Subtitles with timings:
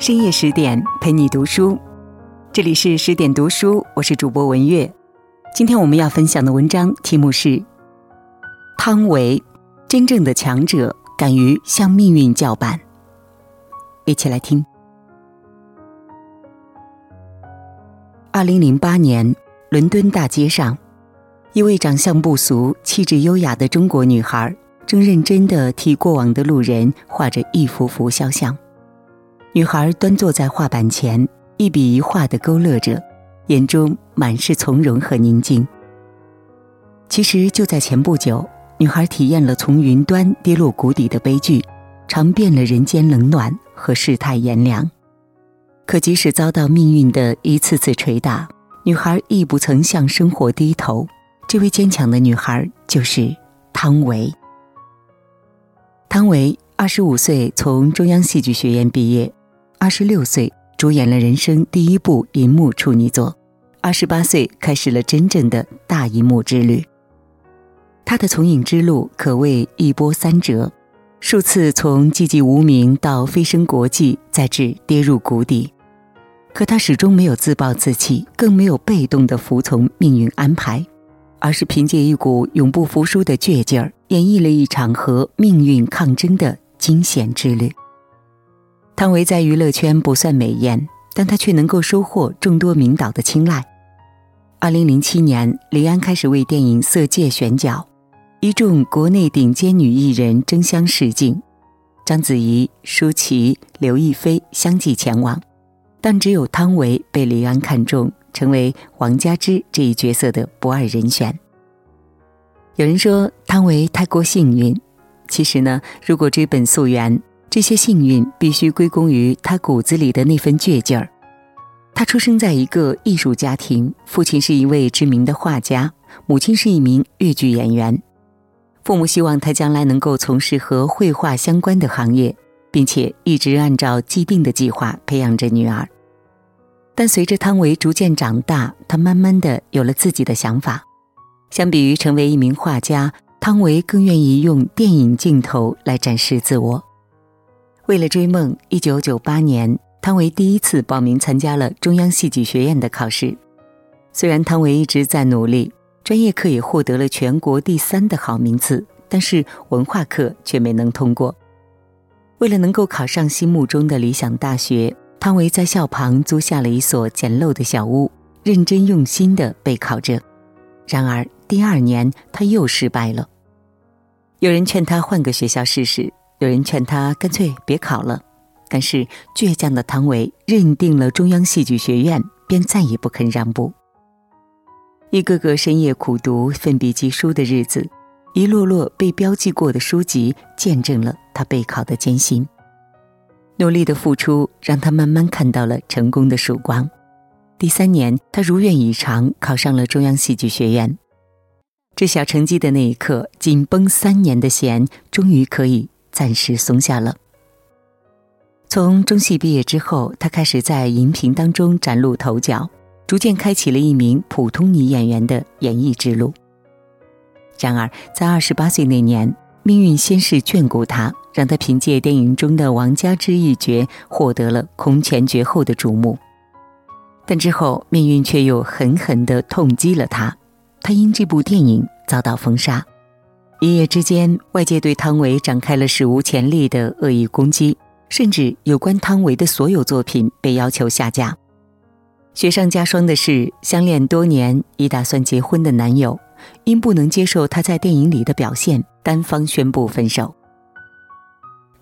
[0.00, 1.78] 深夜十点陪你读书，
[2.54, 4.90] 这里是十点读书，我是主播文月。
[5.54, 7.62] 今天我们要分享的文章题目是：
[8.78, 9.42] 汤唯，
[9.86, 12.80] 真正的强者敢于向命运叫板。
[14.06, 14.64] 一起来听。
[18.32, 19.36] 二零零八年，
[19.68, 20.78] 伦敦大街上，
[21.52, 24.56] 一位长相不俗、气质优雅的中国女孩。
[24.86, 28.56] 正认真地替过往的路人画着一幅幅肖像，
[29.52, 33.02] 女孩端坐在画板前，一笔一画地勾勒着，
[33.48, 35.66] 眼中满是从容和宁静。
[37.08, 41.60] 其实就在前不久，女孩体验了从云端跌落谷底的悲剧，
[42.06, 44.88] 尝遍了人间冷暖和世态炎凉。
[45.84, 48.48] 可即使遭到命运的一次次捶打，
[48.84, 51.04] 女孩亦不曾向生活低头。
[51.48, 53.36] 这位坚强的女孩就是
[53.72, 54.32] 汤唯。
[56.08, 59.32] 汤唯二十五岁从中央戏剧学院毕业，
[59.82, 63.34] 二十六岁主演了人生第一部银幕处女作，
[63.80, 66.84] 二十八岁开始了真正的大银幕之旅。
[68.04, 70.70] 她的从影之路可谓一波三折，
[71.18, 75.72] 数次从寂寂无名到飞升国际，再至跌入谷底，
[76.52, 80.84] 可她始终没有自暴自弃，更没有被动的服从命运安排。
[81.38, 87.72] 而是凭借一股永不服输的倔劲儿，演绎了一场和命运抗争的惊险之旅。
[89.00, 93.64] 汤唯在娱乐圈不算美艳，但她却能够收获众多名导的青睐。
[94.58, 97.88] 二零零七年，李安开始为电影《色戒》选角，
[98.40, 101.40] 一众国内顶尖女艺人争相试镜，
[102.04, 105.40] 章子怡、舒淇、刘亦菲相继前往，
[106.02, 108.12] 但只有汤唯被李安看中。
[108.34, 111.36] 成为王佳芝这一角色的不二人选。
[112.76, 114.78] 有人说汤唯太过幸运，
[115.26, 117.18] 其实呢，如果追本溯源，
[117.50, 121.10] 这些幸运必须归功于他骨子里的那份倔劲儿。
[121.92, 125.92] 他出生在一个艺术家庭，父亲是一位知名的画家，
[126.26, 128.00] 母亲是一名越剧演员。
[128.84, 132.34] 父母希望他将来能够从事和绘画相关的行业，
[132.70, 135.88] 并且一直按照既定的计划培养着女儿。
[136.94, 140.84] 但随着汤唯逐渐长大，他慢慢的有了自己的想法。
[141.50, 146.84] 相比于成为一名画家，汤唯更愿意用电影镜头来展示自我。
[147.90, 153.36] 为了追梦，一九九八年，汤唯第一次报名参加了中央戏剧学院的考试。
[154.12, 155.72] 虽然汤唯一直在努力，
[156.04, 161.34] 专业课也获得了全国第三的好名次，但是文化课却没能通过。
[162.38, 164.96] 为了能够考上心目中的理想大学。
[165.18, 168.08] 汤唯在校旁租下了一所简陋的小屋，
[168.44, 170.20] 认真用心的备考着。
[170.86, 173.28] 然而第二年，他又失败了。
[174.38, 178.20] 有人劝他换个学校试试，有人劝他干脆别考了。
[178.68, 183.72] 但是倔强的汤唯认定了中央戏剧学院，便再也不肯让步。
[185.10, 187.88] 一个个深夜苦读、奋笔疾书的日子，
[188.32, 192.46] 一摞摞被标记过的书籍，见证了他备考的艰辛。
[193.56, 196.88] 努力的付出让他慢慢看到了成功的曙光。
[197.58, 200.96] 第三年，他如愿以偿考上了中央戏剧学院。
[201.96, 207.16] 知晓成绩的那一刻，紧绷三年的弦终于可以暂时松下了。
[208.68, 212.68] 从中戏毕业之后，他开始在荧屏当中崭露头角，
[213.06, 216.32] 逐渐开启了一名普通女演员的演艺之路。
[217.58, 221.14] 然而，在二十八岁那年，命运先是眷顾他。
[221.32, 226.18] 让他凭借电影中的王佳芝一角获得了空前绝后的瞩目，
[227.24, 230.36] 但之后命运却又狠狠地痛击了他，
[230.82, 232.84] 他因这部电影遭到封杀。
[233.62, 237.76] 一夜之间，外界对汤唯展开了史无前例的恶意攻击，
[238.08, 241.36] 甚至有关汤唯的所有作品被要求下架。
[242.32, 246.18] 雪上加霜的是，相恋多年已打算结婚的男友，
[246.64, 250.34] 因不能接受他在电影里的表现，单方宣布分手。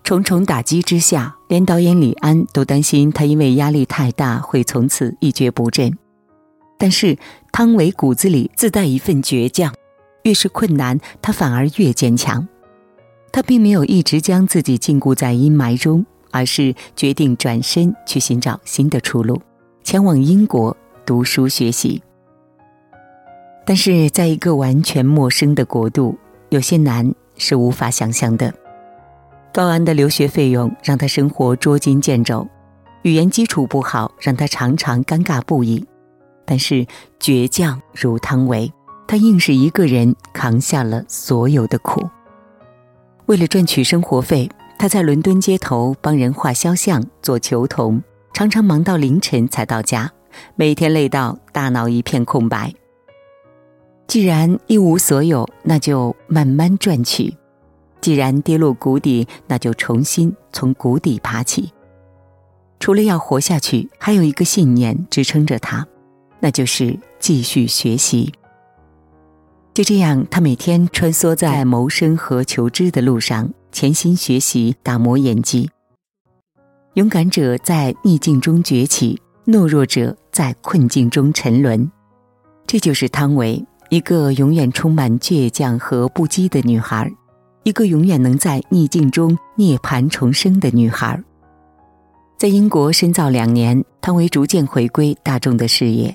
[0.03, 5.97] 重重打击之下，连导演李安都担心他因为压力太大会从此一蹶不振。
[6.77, 7.17] 但是
[7.53, 9.73] 汤唯骨子里自带一份倔强，
[10.23, 12.47] 越是困难，他反而越坚强。
[13.31, 19.41] 他并没有一直将自己禁锢在阴霾中，而是决定转身去寻找新的出路，
[19.83, 20.75] 前往英国
[21.05, 22.01] 读书学习。
[23.65, 26.17] 但是在一个完全陌生的国度，
[26.49, 28.51] 有些难是无法想象的。
[29.53, 32.47] 高昂的留学费用让他生活捉襟见肘，
[33.03, 35.85] 语言基础不好让他常常尴尬不已。
[36.45, 36.85] 但是
[37.19, 38.71] 倔强如汤唯，
[39.09, 42.07] 他硬是一个人扛下了所有的苦。
[43.25, 44.47] 为了赚取生活费，
[44.77, 48.03] 他在伦敦街头帮人画肖像、做球童，
[48.33, 50.11] 常常忙到凌晨才到家，
[50.55, 52.71] 每天累到大脑一片空白。
[54.05, 57.35] 既然一无所有，那就慢慢赚取；
[58.01, 61.73] 既然跌落谷底，那就重新从谷底爬起。
[62.79, 65.87] 除了要活下去，还有一个信念支撑着他，
[66.39, 68.31] 那就是继续学习。
[69.79, 75.69] 就这样，他每天穿梭在谋生和求知的路上，潜心学习，打磨演技。
[76.95, 81.89] 勇敢者在逆境中崛起，懦弱者在困境中沉沦。
[82.67, 83.65] 这就是汤唯。
[83.87, 87.09] 一个永远充满倔强和不羁的女孩，
[87.63, 91.23] 一个永远能在逆境中涅槃重生的女孩。
[92.37, 96.13] 在英国深造两年，汤唯逐渐回归大众的视野。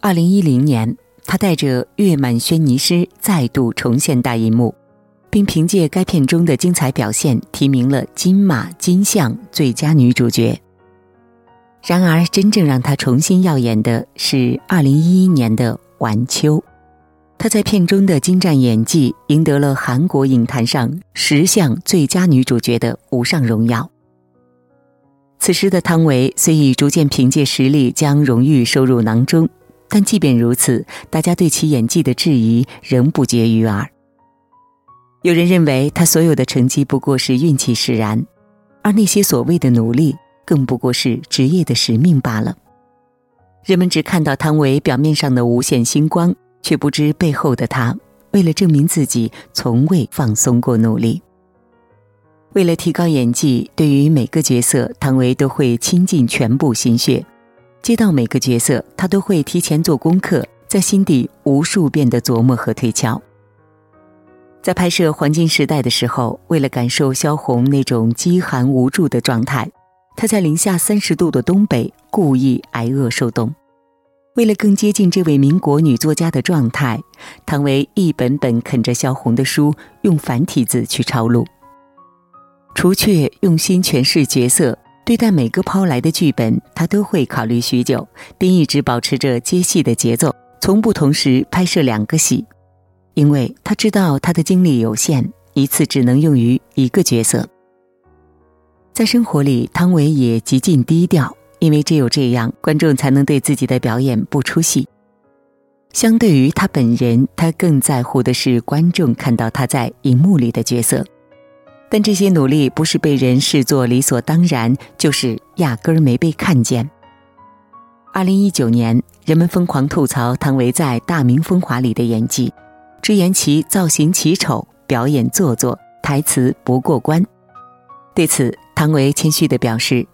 [0.00, 0.96] 二零一零年，
[1.28, 4.74] 她带着《月满轩尼诗》再度重现大银幕，
[5.28, 10.58] 并凭借该片中的精彩表现，提名了金马金像最佳女主角。
[11.84, 16.56] 然而，真正让她重新耀眼的是二零一一年的《晚秋》。
[17.36, 23.90] 她在片中的精湛演技，赢得了韩国影坛上十项最佳女主角的无上荣耀。
[25.38, 29.46] 此时的汤唯虽已逐渐凭借实力将荣誉收入囊中，
[29.88, 33.88] 但即便如此，大家对其演技的质疑仍不绝于耳。
[35.22, 38.26] 有人认为他所有的成绩不过是运气使然，
[38.82, 42.56] 而那些所谓的努力更不过是职业的使命罢了。
[43.64, 46.34] 人们只看到汤唯表面上的无限星光。
[46.60, 47.96] 却不知背后的他，
[48.32, 51.22] 为了证明自己，从未放松过努力。
[52.52, 57.24] 为了提高演技，对于每个角色，汤唯都会倾尽全部心血。
[57.82, 63.20] 接到每个角色，他都会提前做功课，在心底无数遍的琢磨和推敲。
[64.60, 69.70] 在拍摄《黄金时代》的时候，为了感受萧红那种饥寒无助的状态，
[70.16, 73.54] 他在零下三十度的东北故意挨饿受冻。
[74.34, 77.00] 为了更接近这位民国女作家的状态，
[77.46, 81.46] 唐唯一本本啃着萧红的书，用繁体字去抄录。
[82.74, 84.78] 除却用心诠释角色，
[85.08, 88.06] 对待每个抛来的剧本，他都会考虑许久，
[88.36, 92.44] 并一直保持着接戏的节奏，从不同时拍摄两个戏，
[93.14, 97.48] 因为他知道他的精力有限，一次只能用于一个角色。
[98.92, 101.34] 在生活里，汤唯也极尽低调。
[101.58, 104.86] 因为只有这样，观众才能对自己的表演不出戏。
[105.94, 111.02] 相对于他本人，他更在乎的是观众看到他在荧幕里的角色。
[111.90, 116.88] 但这些努力不是被人视作理所当然，就是压根儿没被看见。
[118.12, 122.52] 二零一九年，人们疯狂吐槽汤唯在《大明风华》里的演技，
[123.00, 127.24] 直言其造型奇丑、表演做作、台词不过关。
[128.14, 130.06] 对此，汤唯谦虚地表示。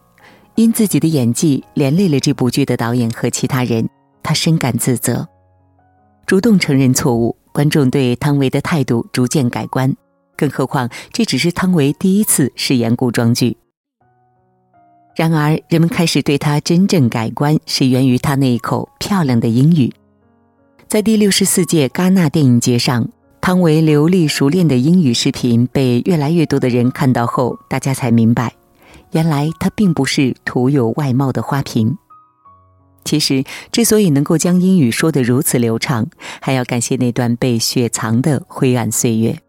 [0.56, 3.88] 因自己的演技连累了这部剧的导演和其他人，
[4.22, 5.26] 他深感自责，
[6.26, 7.36] 主动承认错误。
[7.52, 9.92] 观众对汤唯的态度逐渐改观，
[10.36, 13.56] 更何况这只是汤唯第一次饰演古装剧。
[15.16, 19.92] 然而，人们开始对她真正改观，是源于她那一口漂亮的英语。
[20.88, 23.08] 在第六十四届戛纳电影节上，
[23.40, 28.54] 汤唯流利熟练的英语视频被越来越多的人看到后，大家才明白。
[29.12, 31.96] 原来她并不是徒有外貌的花瓶。
[33.04, 36.08] 其实，之所以能够将英语说得如此流畅，
[36.40, 39.43] 还要感谢那段被雪藏的灰暗岁月。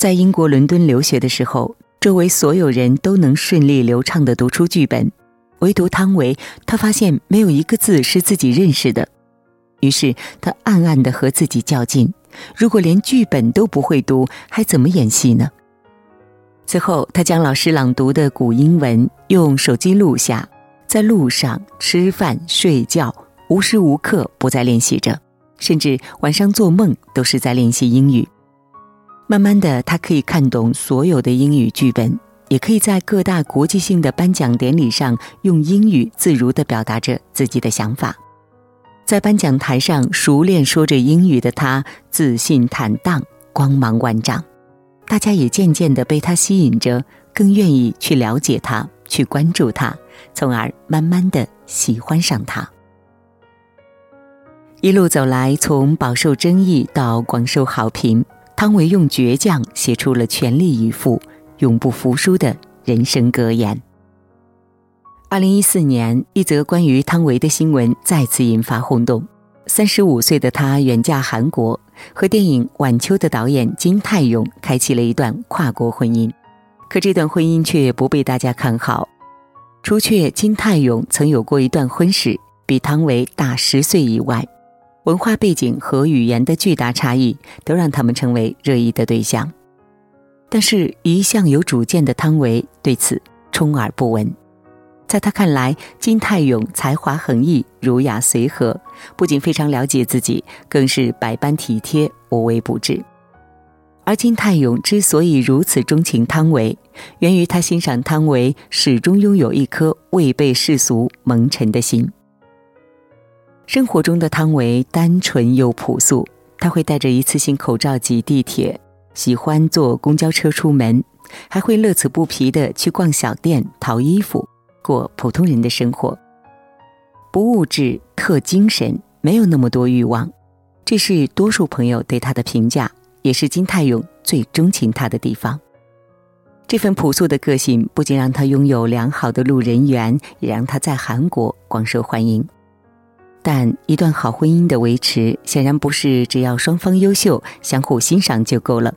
[0.00, 5.12] 在英国伦敦留学的时候，周围所有人都能顺利流畅地读出剧本，
[5.58, 9.06] 唯独汤唯，她发现没有一个字是自己认识的。
[9.80, 12.14] 于是，她暗暗地和自己较劲：
[12.56, 15.50] 如果连剧本都不会读，还怎么演戏呢？
[16.64, 20.48] 此后，他将老师朗读的古英文用手机录下，
[20.86, 23.14] 在路上吃饭、睡觉，
[23.50, 25.20] 无时无刻不在练习着，
[25.58, 28.26] 甚至晚上做梦都是在练习英语。
[29.30, 32.18] 慢慢的，他可以看懂所有的英语剧本，
[32.48, 38.16] 也可以在各大国际性的颁奖典礼上用英语自如的表达着自己的想法。
[39.04, 43.22] 在颁奖台上熟练说着英语的他，自信坦荡，
[43.52, 44.42] 光芒万丈。
[45.06, 49.96] 大家也渐渐地被他吸引着，更愿意去了解他，去关注他，
[50.34, 52.68] 从而慢慢地喜欢上他。
[54.80, 58.24] 一路走来，从饱受争议到广受好评，
[58.60, 61.18] 汤唯用倔强写出了全力以赴、
[61.60, 63.80] 永不服输的人生格言。
[65.30, 69.26] 二零一四年，一则关于汤唯的新闻再次引发轰动。
[69.66, 71.80] 三十五岁的她远嫁韩国，
[72.12, 76.30] 和电影《晚秋》的导演金泰勇开启了一段跨国婚姻。
[76.90, 79.08] 可这段婚姻却不被大家看好。
[79.82, 84.46] 除却金泰勇曾有过一段婚史，比汤唯大十岁以外，
[85.04, 89.50] 文化背景和语言的巨大差异都让他们成为热议的对象。
[90.48, 93.20] 但是，一向有主见的汤唯对此
[93.52, 94.30] 充耳不闻。
[95.06, 98.80] 在他看来，金泰勇才华横溢、儒雅随和，
[99.16, 103.02] 不仅非常了解自己，更是百般体贴、无微不至。
[104.04, 106.76] 而金泰勇之所以如此钟情汤唯，
[107.20, 112.10] 源于他欣赏汤唯始终拥有一颗未被世俗蒙尘的心。
[113.72, 116.26] 生活中的汤唯单纯又朴素，
[116.58, 118.80] 他会戴着一次性口罩挤地铁，
[119.14, 121.04] 喜欢坐公交车出门，
[121.48, 124.44] 还会乐此不疲地去逛小店淘衣服。
[124.82, 126.18] 过普通人的生活，
[127.32, 130.28] 不物质，特精神，没有那么多欲望，
[130.84, 132.90] 这是多数朋友对他的评价，
[133.22, 135.60] 也是金泰勇最钟情他的地方。
[136.66, 142.44] 这份朴素的个性不仅让他拥有良好的路人缘，也让他在韩国广受欢迎。
[143.42, 148.92] 但一段好婚姻的维持，显然不是只要双方优秀、相互欣赏就够了，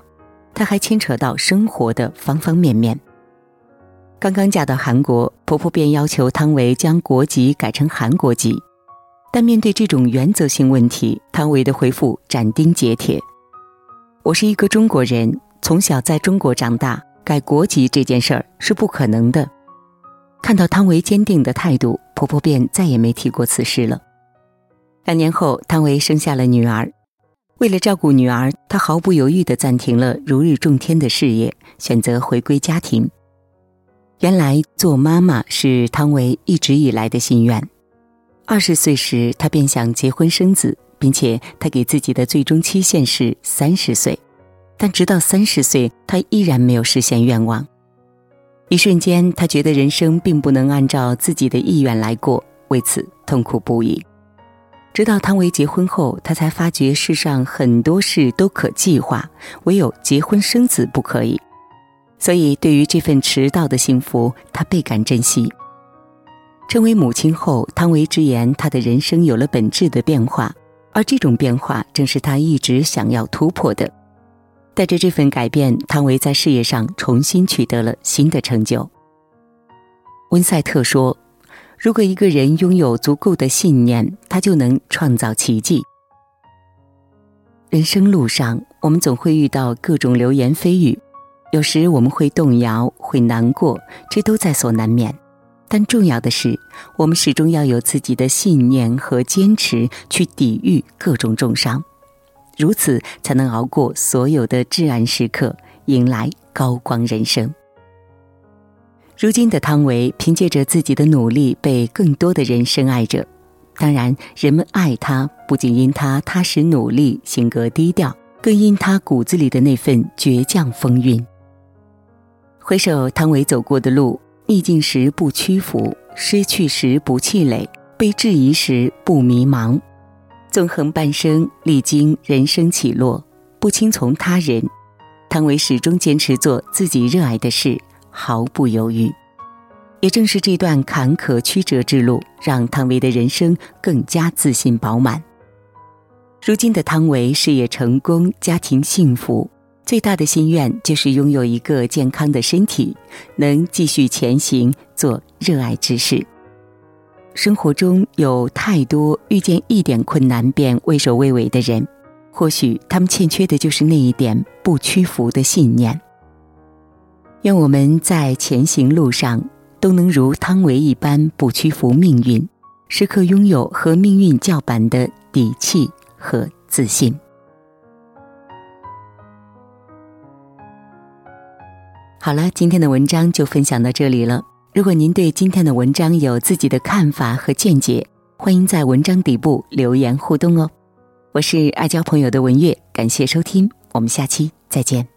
[0.53, 3.00] 它还牵扯到生活的方方面面。
[4.19, 8.55] 刚刚嫁到韩国，婆婆便要求汤唯将国籍改成韩国籍。
[9.31, 13.19] 但面对这种原则性问题，汤唯的回复斩钉截铁
[14.23, 19.50] ：“我是一个中国人，从小在中国长大，改国籍这件事儿是不可能的。”
[20.43, 24.00] 看到汤唯坚定的态度，婆婆便再也没提过此事了。
[25.05, 26.91] 两年后，汤唯生下了女儿。
[27.60, 33.10] 为了照顾女儿，她毫不犹豫地暂停了如日中天的事业，选择回归家庭。
[34.19, 37.62] 原来做妈妈是汤唯一直以来的心愿。
[38.45, 44.17] 二十岁时，她便想结婚生子，并且她给自己的最终期限是三十岁。
[44.77, 47.65] 但直到三十岁，她依然没有实现愿望。
[48.69, 54.01] 一瞬间，她觉得人生并不能按照自己的意愿来过，为此痛苦不已。
[54.93, 59.27] 直到汤唯结婚后，她才发觉世上很多事都可计划，
[59.63, 61.41] 唯有结婚生子不可以。
[62.19, 65.51] 所以，对于这份迟到的幸福，她倍感珍惜。
[66.69, 70.53] 成为母亲后，汤唯直言，她的人生有了本质的变化，
[70.91, 73.91] 而这种变化正是她一直想要突破的。
[74.75, 78.89] 带着这份改变，汤唯在事业上重新取得了新的成就。
[80.29, 81.15] 温赛特说
[81.84, 85.84] ：“如果一个人拥有足够的信念，他就能创造奇迹。”
[87.70, 90.98] 人生路上，我们总会遇到各种流言蜚语。
[91.52, 93.78] 有时我们会动摇，会难过，
[94.10, 95.13] 这都在所难免。
[95.68, 96.58] 但重要的是，
[96.96, 101.84] 我们始终要有自己的信念和坚持，去抵御各种重伤，
[102.58, 105.54] 如此才能熬过所有的至暗时刻，
[105.88, 107.54] 迎来高光人生。
[109.17, 113.25] 如今的汤唯，凭借着自己的努力，被更多的人深爱着。
[113.77, 121.25] 当然，人们爱她，不仅因她踏实努力、性格低调，更因她骨子里的那份倔强风韵。
[122.60, 129.79] 回首汤唯走过的路，逆境时不屈服，失去时不气馁，被质疑时不迷茫。
[130.50, 133.24] 纵横半生，历经人生起落，
[133.60, 134.63] 不听从他人，
[135.29, 137.79] 汤唯始终坚持做自己热爱的事，
[138.13, 139.12] 毫不犹豫。
[140.00, 145.22] 也正是这段坎坷曲折之路，让汤唯的人生更加自信饱满。
[146.46, 149.50] 如今的汤唯事业成功，家庭幸福。
[149.86, 152.96] 最大的心愿就是拥有一个健康的身体，
[153.36, 156.25] 能继续前行，做热爱之事。
[157.34, 161.88] 生活中有太多遇见一点困难便畏首畏尾的人，
[162.32, 166.00] 或许他们欠缺的就是那一点不屈服的信念。
[167.43, 169.43] 愿我们在前行路上
[169.81, 172.47] 都能如汤唯一般不屈服命运，
[172.88, 177.13] 时刻拥有和命运叫板的底气和自信。
[182.21, 184.41] 好了，今天的文章就分享到这里了。
[184.73, 188.07] 如果您对今天的文章有自己的看法和见解，
[188.38, 190.69] 欢迎在文章底部留言互动哦。
[191.33, 195.12] 我是爱交朋友的文月，感谢收听，我们下期再见。